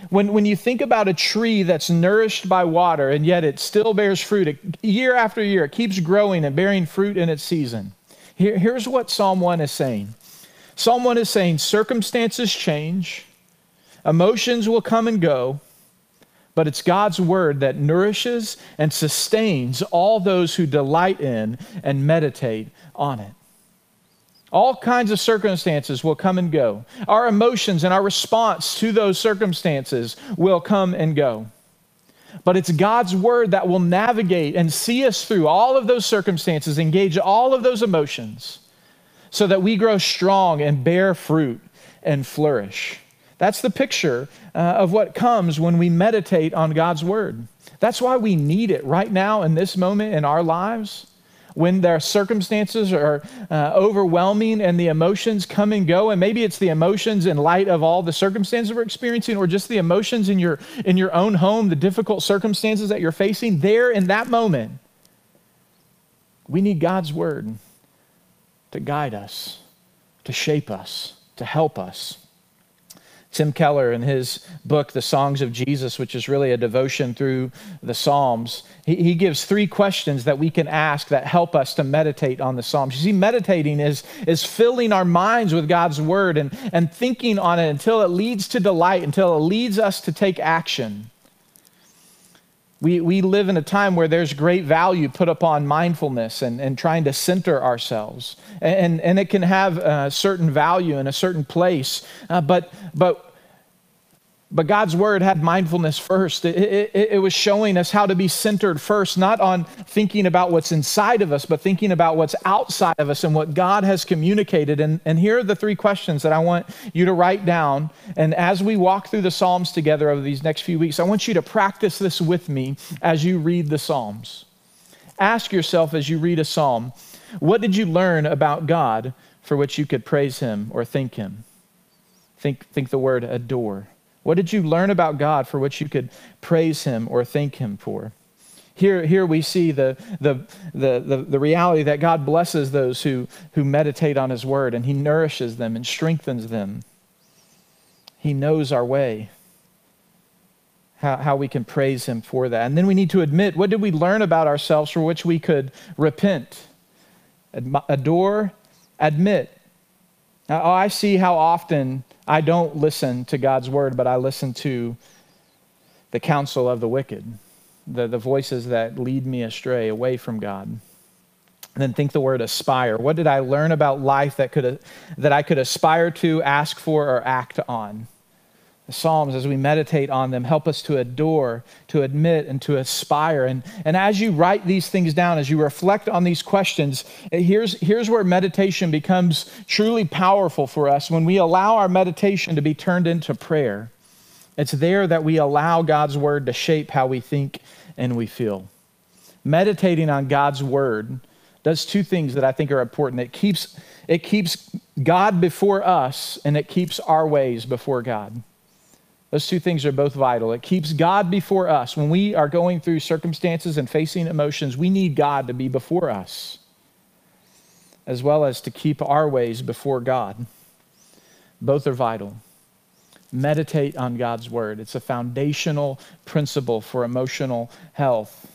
[0.09, 3.93] When, when you think about a tree that's nourished by water and yet it still
[3.93, 7.93] bears fruit, it, year after year, it keeps growing and bearing fruit in its season.
[8.35, 10.15] Here, here's what Psalm 1 is saying
[10.75, 13.27] Psalm 1 is saying circumstances change,
[14.07, 15.61] emotions will come and go,
[16.55, 22.69] but it's God's word that nourishes and sustains all those who delight in and meditate
[22.95, 23.33] on it.
[24.53, 26.85] All kinds of circumstances will come and go.
[27.07, 31.47] Our emotions and our response to those circumstances will come and go.
[32.45, 36.79] But it's God's word that will navigate and see us through all of those circumstances,
[36.79, 38.61] engage all of those emotions,
[39.31, 41.61] so that we grow strong and bear fruit
[42.03, 42.99] and flourish.
[43.39, 47.47] That's the picture uh, of what comes when we meditate on God's word.
[47.79, 51.10] That's why we need it right now in this moment in our lives
[51.61, 56.59] when their circumstances are uh, overwhelming and the emotions come and go and maybe it's
[56.59, 60.39] the emotions in light of all the circumstances we're experiencing or just the emotions in
[60.39, 64.73] your in your own home the difficult circumstances that you're facing there in that moment
[66.49, 67.55] we need God's word
[68.71, 69.61] to guide us
[70.25, 72.20] to shape us to help us
[73.33, 77.53] Tim Keller, in his book, The Songs of Jesus, which is really a devotion through
[77.81, 81.85] the Psalms, he, he, gives three questions that we can ask that help us to
[81.85, 82.97] meditate on the Psalms.
[82.97, 87.61] You see, meditating is, is filling our minds with God's word and, and thinking on
[87.61, 91.11] it until it leads to delight, until it leads us to take action.
[92.83, 96.79] We, we live in a time where there's great value put upon mindfulness and, and
[96.79, 98.37] trying to center ourselves.
[98.63, 102.07] And, and it can have a certain value in a certain place.
[102.31, 103.30] Uh, but, but
[104.53, 106.45] but God's word had mindfulness first.
[106.45, 106.57] It,
[106.93, 110.73] it, it, was showing us how to be centered first, not on thinking about what's
[110.73, 114.81] inside of us, but thinking about what's outside of us and what God has communicated.
[114.81, 117.91] And, and here are the three questions that I want you to write down.
[118.17, 121.29] And as we walk through the Psalms together over these next few weeks, I want
[121.29, 124.47] you to practice this with me as you read the Psalms.
[125.21, 126.93] Ask yourself as you read a Psalm,
[127.39, 131.45] what did you learn about God for which you could praise Him or thank Him?
[132.37, 133.90] Think, think the word adore.
[134.23, 137.77] What did you learn about God for which you could praise Him or thank Him
[137.77, 138.13] for?
[138.75, 143.29] Here, here we see the, the, the, the, the reality that God blesses those who,
[143.53, 146.83] who meditate on His Word and He nourishes them and strengthens them.
[148.19, 149.31] He knows our way,
[150.99, 152.67] how, how we can praise Him for that.
[152.67, 155.39] And then we need to admit what did we learn about ourselves for which we
[155.39, 156.69] could repent,
[157.53, 158.53] adore,
[158.99, 159.57] admit.
[160.49, 164.55] Now, oh, I see how often I don't listen to God's word, but I listen
[164.55, 164.97] to
[166.13, 167.25] the counsel of the wicked,
[167.89, 170.69] the, the voices that lead me astray away from God.
[170.69, 170.81] And
[171.83, 172.97] then think the word aspire.
[172.97, 174.79] What did I learn about life that, could,
[175.19, 178.07] that I could aspire to, ask for, or act on?
[178.91, 182.77] The Psalms, as we meditate on them, help us to adore, to admit, and to
[182.77, 183.45] aspire.
[183.45, 187.39] And, and as you write these things down, as you reflect on these questions, eh,
[187.39, 192.63] here's, here's where meditation becomes truly powerful for us when we allow our meditation to
[192.63, 193.93] be turned into prayer.
[194.57, 197.61] It's there that we allow God's word to shape how we think
[197.97, 198.69] and we feel.
[199.45, 201.21] Meditating on God's word
[201.63, 203.21] does two things that I think are important.
[203.21, 208.43] It keeps, it keeps God before us, and it keeps our ways before God.
[209.31, 210.53] Those two things are both vital.
[210.53, 211.97] It keeps God before us.
[211.97, 216.11] When we are going through circumstances and facing emotions, we need God to be before
[216.11, 216.59] us.
[218.07, 220.47] as well as to keep our ways before God.
[221.61, 222.37] Both are vital.
[223.33, 224.81] Meditate on God's word.
[224.81, 228.51] It's a foundational principle for emotional health.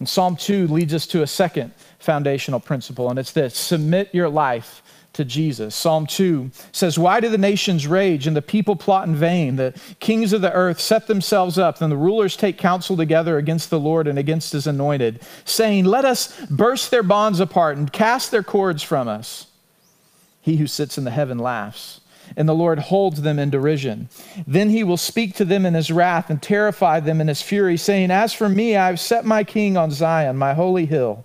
[0.00, 4.28] And Psalm 2 leads us to a second foundational principle, and it's this submit your
[4.28, 4.82] life
[5.14, 5.74] to Jesus.
[5.74, 9.56] Psalm 2 says, Why do the nations rage and the people plot in vain?
[9.56, 13.70] The kings of the earth set themselves up, and the rulers take counsel together against
[13.70, 18.30] the Lord and against his anointed, saying, Let us burst their bonds apart and cast
[18.30, 19.46] their cords from us.
[20.40, 22.00] He who sits in the heaven laughs
[22.36, 24.08] and the Lord holds them in derision.
[24.46, 27.76] Then he will speak to them in his wrath and terrify them in his fury,
[27.76, 31.24] saying, As for me, I have set my king on Zion, my holy hill.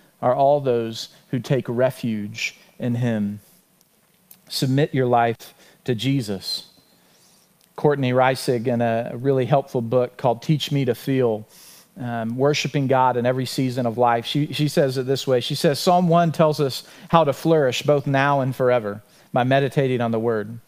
[0.21, 3.39] are all those who take refuge in him.
[4.49, 5.53] Submit your life
[5.85, 6.67] to Jesus.
[7.75, 11.47] Courtney Reissig, in a really helpful book called Teach Me to Feel,
[11.99, 15.55] um, worshiping God in every season of life, she, she says it this way She
[15.55, 19.01] says, Psalm 1 tells us how to flourish both now and forever
[19.33, 20.59] by meditating on the word.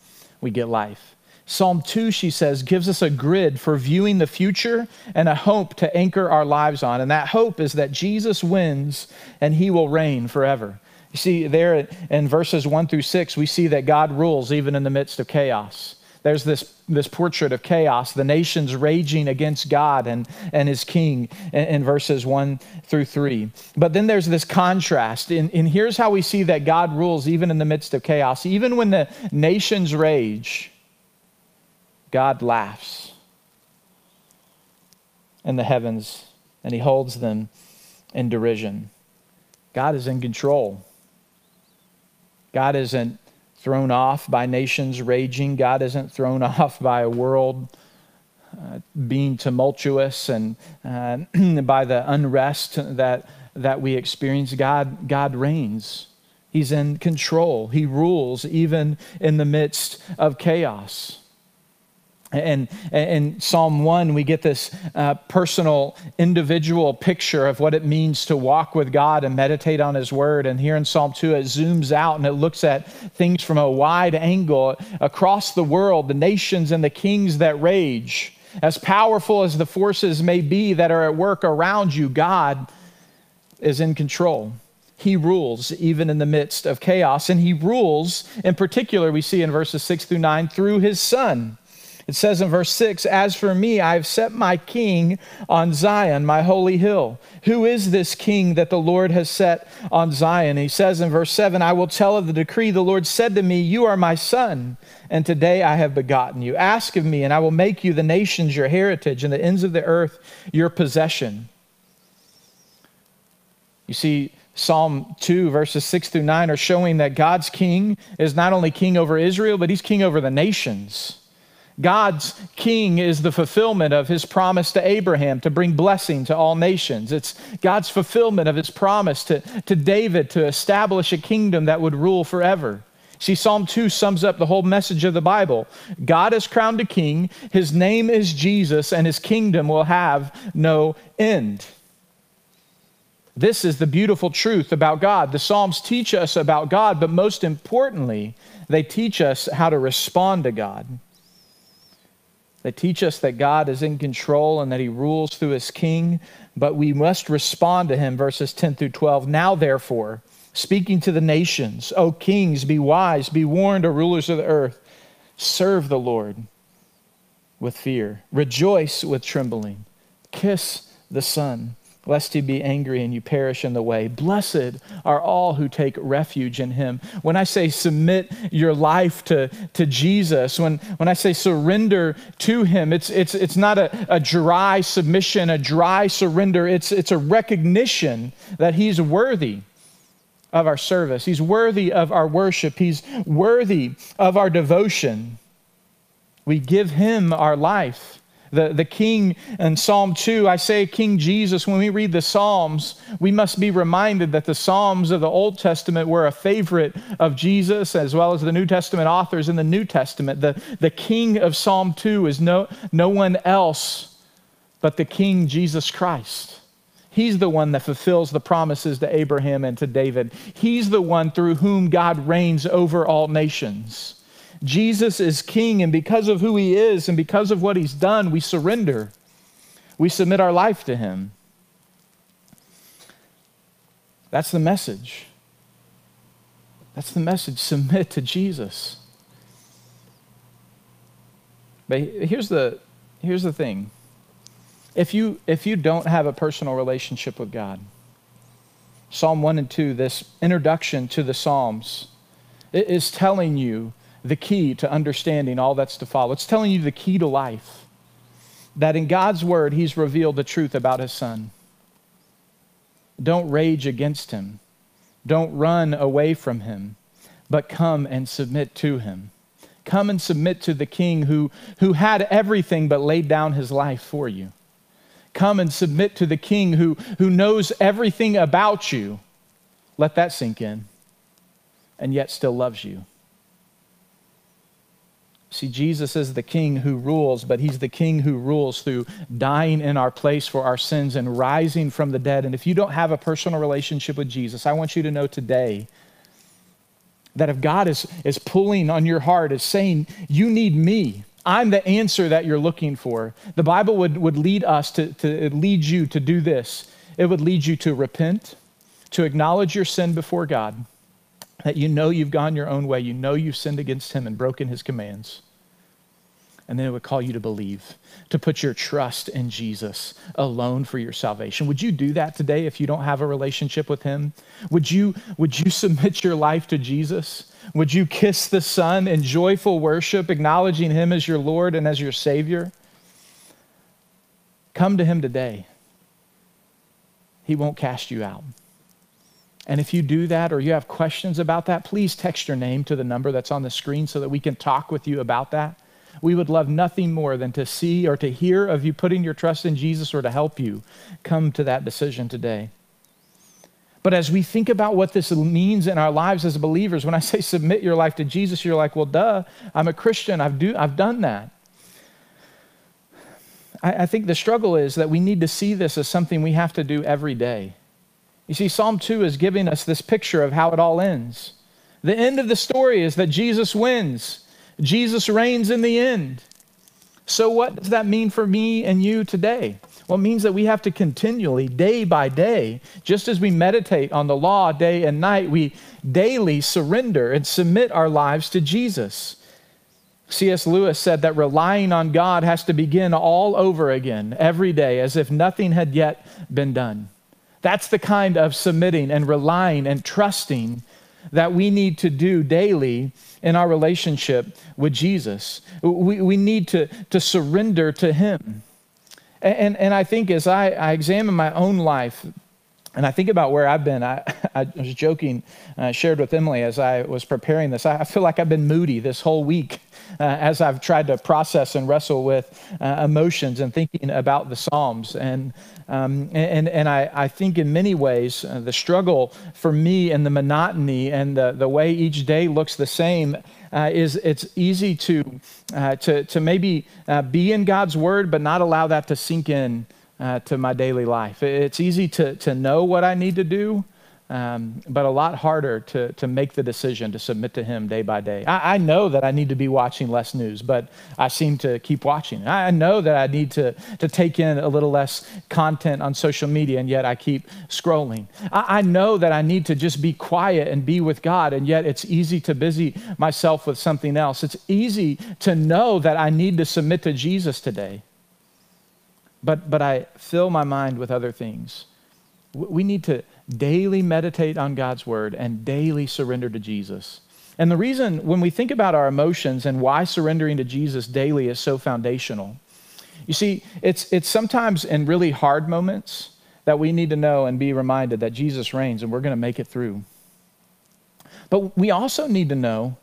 [0.41, 1.12] We get life.
[1.45, 5.75] Psalm 2, she says, gives us a grid for viewing the future and a hope
[5.75, 7.01] to anchor our lives on.
[7.01, 9.07] And that hope is that Jesus wins
[9.41, 10.79] and he will reign forever.
[11.11, 14.83] You see, there in verses 1 through 6, we see that God rules even in
[14.83, 15.95] the midst of chaos.
[16.23, 21.27] There's this, this portrait of chaos, the nations raging against God and, and his king
[21.51, 23.51] in, in verses 1 through 3.
[23.75, 25.29] But then there's this contrast.
[25.31, 28.45] And, and here's how we see that God rules even in the midst of chaos.
[28.45, 30.71] Even when the nations rage,
[32.13, 33.11] God laughs
[35.43, 36.25] in the heavens
[36.63, 37.49] and he holds them
[38.13, 38.91] in derision.
[39.73, 40.85] God is in control.
[42.53, 43.17] God isn't
[43.55, 45.55] thrown off by nations raging.
[45.55, 47.75] God isn't thrown off by a world
[48.55, 51.17] uh, being tumultuous and uh,
[51.63, 54.53] by the unrest that, that we experience.
[54.53, 56.09] God, God reigns.
[56.51, 57.69] He's in control.
[57.69, 61.22] He rules even in the midst of chaos.
[62.33, 68.25] And in Psalm 1, we get this uh, personal, individual picture of what it means
[68.25, 70.45] to walk with God and meditate on His Word.
[70.45, 73.69] And here in Psalm 2, it zooms out and it looks at things from a
[73.69, 78.35] wide angle across the world, the nations and the kings that rage.
[78.61, 82.71] As powerful as the forces may be that are at work around you, God
[83.59, 84.53] is in control.
[84.95, 87.29] He rules even in the midst of chaos.
[87.29, 91.57] And He rules, in particular, we see in verses 6 through 9, through His Son.
[92.05, 96.25] It says in verse 6 As for me, I have set my king on Zion,
[96.25, 97.19] my holy hill.
[97.43, 100.57] Who is this king that the Lord has set on Zion?
[100.57, 102.71] He says in verse 7 I will tell of the decree.
[102.71, 104.77] The Lord said to me, You are my son,
[105.09, 106.55] and today I have begotten you.
[106.57, 109.63] Ask of me, and I will make you the nations your heritage, and the ends
[109.63, 110.19] of the earth
[110.51, 111.47] your possession.
[113.87, 118.53] You see, Psalm 2, verses 6 through 9 are showing that God's king is not
[118.53, 121.19] only king over Israel, but he's king over the nations.
[121.81, 126.55] God's king is the fulfillment of his promise to Abraham to bring blessing to all
[126.55, 127.11] nations.
[127.11, 131.95] It's God's fulfillment of his promise to, to David to establish a kingdom that would
[131.95, 132.83] rule forever.
[133.17, 135.65] See, Psalm 2 sums up the whole message of the Bible.
[136.03, 140.95] God is crowned a king, his name is Jesus, and his kingdom will have no
[141.17, 141.65] end.
[143.35, 145.31] This is the beautiful truth about God.
[145.31, 148.35] The Psalms teach us about God, but most importantly,
[148.69, 150.85] they teach us how to respond to God.
[152.63, 156.21] They teach us that God is in control and that he rules through his king,
[156.55, 159.27] but we must respond to him, verses 10 through 12.
[159.27, 160.21] Now, therefore,
[160.53, 164.79] speaking to the nations, O kings, be wise, be warned, O rulers of the earth,
[165.35, 166.37] serve the Lord
[167.59, 169.85] with fear, rejoice with trembling,
[170.31, 171.75] kiss the Son
[172.05, 174.07] lest he be angry and you perish in the way.
[174.07, 176.99] Blessed are all who take refuge in him.
[177.21, 182.63] When I say submit your life to, to Jesus, when, when I say surrender to
[182.63, 186.67] him, it's, it's, it's not a, a dry submission, a dry surrender.
[186.67, 189.61] It's, it's a recognition that he's worthy
[190.51, 195.39] of our service, he's worthy of our worship, he's worthy of our devotion.
[196.45, 198.21] We give him our life
[198.53, 200.47] the, the king in Psalm 2.
[200.47, 201.67] I say King Jesus.
[201.67, 205.59] When we read the Psalms, we must be reminded that the Psalms of the Old
[205.59, 209.63] Testament were a favorite of Jesus as well as the New Testament authors in the
[209.63, 210.41] New Testament.
[210.41, 214.15] The, the king of Psalm 2 is no, no one else
[214.81, 216.59] but the King Jesus Christ.
[217.09, 220.33] He's the one that fulfills the promises to Abraham and to David.
[220.55, 224.22] He's the one through whom God reigns over all nations.
[224.63, 228.31] Jesus is king, and because of who he is and because of what he's done,
[228.31, 229.11] we surrender.
[229.97, 231.31] We submit our life to him.
[234.31, 235.27] That's the message.
[236.95, 237.59] That's the message.
[237.59, 238.97] Submit to Jesus.
[241.87, 242.79] But here's the,
[243.21, 243.91] here's the thing
[244.95, 247.79] if you, if you don't have a personal relationship with God,
[249.09, 252.07] Psalm 1 and 2, this introduction to the Psalms,
[252.71, 253.93] it is telling you
[254.23, 256.31] the key to understanding all that's to follow.
[256.31, 257.85] It's telling you the key to life.
[258.75, 261.51] That in God's word, He's revealed the truth about His Son.
[263.21, 264.59] Don't rage against Him,
[265.25, 266.95] don't run away from Him,
[267.49, 269.31] but come and submit to Him.
[269.85, 274.01] Come and submit to the King who, who had everything but laid down His life
[274.01, 274.53] for you.
[275.33, 279.19] Come and submit to the king who, who knows everything about you.
[279.97, 280.85] Let that sink in.
[281.97, 283.05] And yet still loves you.
[285.63, 289.05] See, Jesus is the king who rules, but he's the king who rules through
[289.37, 292.43] dying in our place for our sins and rising from the dead.
[292.43, 295.25] And if you don't have a personal relationship with Jesus, I want you to know
[295.25, 295.87] today
[297.37, 301.69] that if God is, is pulling on your heart, is saying, You need me, I'm
[301.69, 303.33] the answer that you're looking for.
[303.55, 306.91] The Bible would, would lead us to, to lead you to do this.
[307.17, 308.55] It would lead you to repent,
[309.11, 310.83] to acknowledge your sin before God,
[311.63, 314.37] that you know you've gone your own way, you know you've sinned against Him and
[314.37, 315.41] broken His commands.
[316.67, 317.95] And then it would call you to believe,
[318.29, 321.67] to put your trust in Jesus alone for your salvation.
[321.67, 324.31] Would you do that today if you don't have a relationship with Him?
[324.71, 327.51] Would you, would you submit your life to Jesus?
[327.73, 331.99] Would you kiss the Son in joyful worship, acknowledging Him as your Lord and as
[331.99, 332.71] your Savior?
[334.73, 335.67] Come to Him today.
[337.43, 338.43] He won't cast you out.
[339.67, 342.83] And if you do that or you have questions about that, please text your name
[342.85, 345.51] to the number that's on the screen so that we can talk with you about
[345.51, 345.79] that.
[346.21, 349.33] We would love nothing more than to see or to hear of you putting your
[349.33, 350.83] trust in Jesus or to help you
[351.23, 352.69] come to that decision today.
[354.03, 357.19] But as we think about what this means in our lives as believers, when I
[357.19, 359.43] say submit your life to Jesus, you're like, well, duh,
[359.73, 360.41] I'm a Christian.
[360.41, 361.51] I've, do, I've done that.
[363.81, 366.51] I, I think the struggle is that we need to see this as something we
[366.51, 367.75] have to do every day.
[368.45, 371.53] You see, Psalm 2 is giving us this picture of how it all ends.
[372.03, 374.42] The end of the story is that Jesus wins,
[374.79, 376.43] Jesus reigns in the end.
[377.25, 379.79] So, what does that mean for me and you today?
[380.07, 384.11] Well, it means that we have to continually, day by day, just as we meditate
[384.11, 385.73] on the law day and night, we
[386.09, 389.37] daily surrender and submit our lives to Jesus.
[390.27, 390.67] C.S.
[390.67, 395.15] Lewis said that relying on God has to begin all over again every day as
[395.15, 397.09] if nothing had yet been done.
[397.61, 400.83] That's the kind of submitting and relying and trusting
[401.31, 403.11] that we need to do daily
[403.41, 405.61] in our relationship with Jesus.
[405.81, 408.63] We, we need to, to surrender to Him.
[409.41, 412.25] And, and I think as I, I examine my own life,
[412.95, 414.03] and I think about where I've been.
[414.03, 414.23] I,
[414.55, 415.43] I was joking,
[415.77, 417.85] uh, shared with Emily as I was preparing this.
[417.85, 419.79] I, feel like I've been moody this whole week
[420.19, 424.55] uh, as I've tried to process and wrestle with uh, emotions and thinking about the
[424.55, 425.15] Psalms.
[425.15, 425.53] And,
[425.87, 430.25] um, and, and I, I think in many ways, uh, the struggle for me and
[430.25, 433.37] the monotony and the, the way each day looks the same
[433.71, 435.39] uh, is it's easy to,
[435.73, 439.49] uh, to, to maybe uh, be in God's word, but not allow that to sink
[439.49, 439.85] in
[440.19, 441.43] uh, to my daily life.
[441.43, 443.83] It's easy to, to know what I need to do,
[444.33, 448.01] um, but a lot harder to, to make the decision to submit to Him day
[448.01, 448.43] by day.
[448.45, 451.77] I, I, know that I need to be watching less news, but I seem to
[451.77, 452.47] keep watching.
[452.47, 456.49] I know that I need to, to take in a little less content on social
[456.49, 458.25] media, and yet I keep scrolling.
[458.51, 461.67] I, I know that I need to just be quiet and be with God, and
[461.67, 464.43] yet it's easy to busy myself with something else.
[464.43, 468.01] It's easy to know that I need to submit to Jesus today,
[469.43, 471.85] but, but I fill my mind with other things.
[472.55, 477.21] We need to daily meditate on God's word and daily surrender to Jesus.
[477.57, 481.49] And the reason, when we think about our emotions and why surrendering to Jesus daily
[481.49, 482.57] is so foundational,
[483.27, 486.31] you see, it's, it's sometimes in really hard moments
[486.65, 489.37] that we need to know and be reminded that Jesus reigns and we're going to
[489.37, 490.03] make it through.
[491.49, 492.97] But we also need to know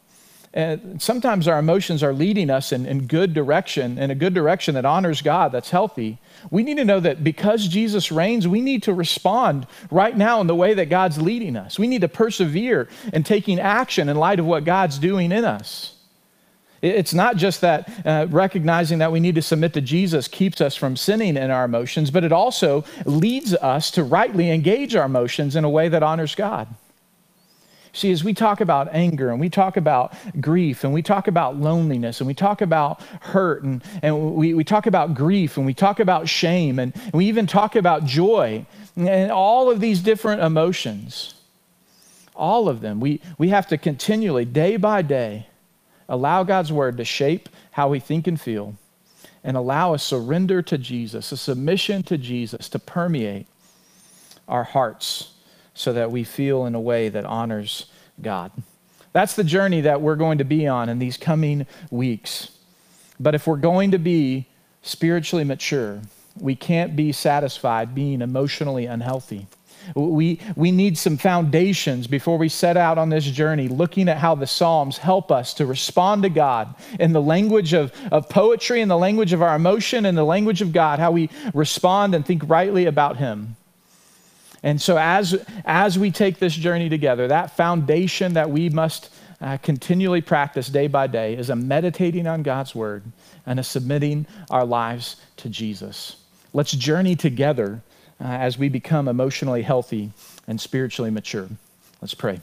[0.52, 4.74] And sometimes our emotions are leading us in, in good direction, in a good direction
[4.74, 6.18] that honors God, that's healthy.
[6.50, 10.46] We need to know that because Jesus reigns, we need to respond right now in
[10.46, 11.78] the way that God's leading us.
[11.78, 15.96] We need to persevere in taking action in light of what God's doing in us.
[16.82, 20.76] It's not just that uh, recognizing that we need to submit to Jesus keeps us
[20.76, 25.56] from sinning in our emotions, but it also leads us to rightly engage our emotions
[25.56, 26.68] in a way that honors God.
[27.92, 31.56] See, as we talk about anger and we talk about grief and we talk about
[31.56, 35.74] loneliness and we talk about hurt and, and we, we talk about grief and we
[35.74, 38.64] talk about shame and, we even talk about joy
[38.96, 41.34] and all of these different emotions,
[42.36, 45.46] all of them, we, we have to continually, day by day,
[46.08, 48.76] allow God's word to shape how we think and feel
[49.42, 53.46] and allow a surrender to Jesus, a submission to Jesus to permeate
[54.46, 55.30] our hearts
[55.80, 57.86] so that we feel in a way that honors
[58.20, 58.52] God.
[59.14, 62.50] That's the journey that we're going to be on in these coming weeks.
[63.18, 64.46] But if we're going to be
[64.82, 66.02] spiritually mature,
[66.38, 69.46] we can't be satisfied being emotionally unhealthy.
[69.94, 74.34] We, we need some foundations before we set out on this journey, looking at how
[74.34, 78.88] the Psalms help us to respond to God in the language of, of poetry, in
[78.88, 82.42] the language of our emotion, in the language of God, how we respond and think
[82.46, 83.56] rightly about Him.
[84.62, 89.56] And so, as, as we take this journey together, that foundation that we must uh,
[89.58, 93.02] continually practice day by day is a meditating on God's word
[93.46, 96.16] and a submitting our lives to Jesus.
[96.52, 97.80] Let's journey together
[98.20, 100.12] uh, as we become emotionally healthy
[100.46, 101.48] and spiritually mature.
[102.02, 102.40] Let's pray.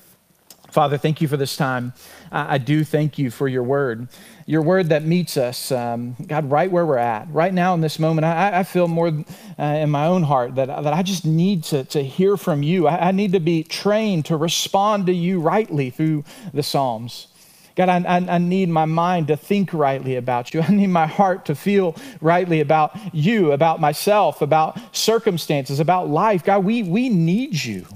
[0.77, 1.91] Father, thank you for this time.
[2.31, 4.09] I do thank you for your word,
[4.45, 7.27] your word that meets us, um, God, right where we're at.
[7.33, 10.67] Right now in this moment, I, I feel more uh, in my own heart that,
[10.67, 12.85] that I just need to, to hear from you.
[12.85, 16.23] I, I need to be trained to respond to you rightly through
[16.53, 17.25] the Psalms.
[17.75, 20.61] God, I, I, I, need my mind to think rightly about you.
[20.67, 26.43] I need my heart to feel rightly about you, about myself, about circumstances, about life.
[26.43, 27.87] God, we, we need you.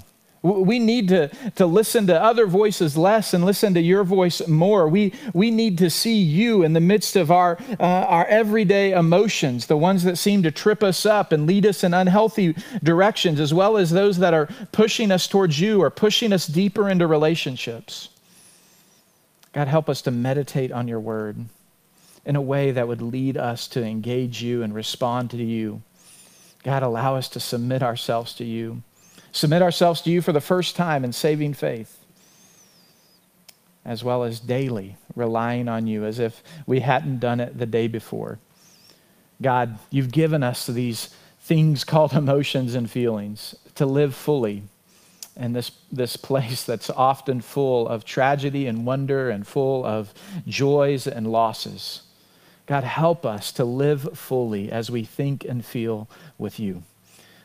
[0.44, 1.28] We need to,
[1.58, 4.88] to listen to other voices less and listen to your voice more.
[4.88, 9.68] We, we need to see you in the midst of our, uh, our everyday emotions,
[9.68, 13.54] the ones that seem to trip us up and lead us in unhealthy directions, as
[13.54, 18.10] well as those that are pushing us towards you or pushing us deeper into relationships.
[19.54, 21.38] God, help us to meditate on your word
[22.26, 25.84] in a way that would lead us to engage you and respond to you.
[26.64, 28.82] God, allow us to submit ourselves to you
[29.32, 32.06] submit ourselves to you for the first time in saving faith,
[33.86, 37.88] as well as daily relying on you as if we hadn't done it the day
[37.88, 38.40] before.
[39.42, 41.10] God, you've given us these
[41.40, 44.64] things called emotions and feelings to live fully
[45.36, 50.14] in this, this place that's often full of tragedy and wonder and full of
[50.46, 52.04] joys and losses.
[52.66, 56.08] God, help us to live fully as we think and feel
[56.38, 56.84] with you.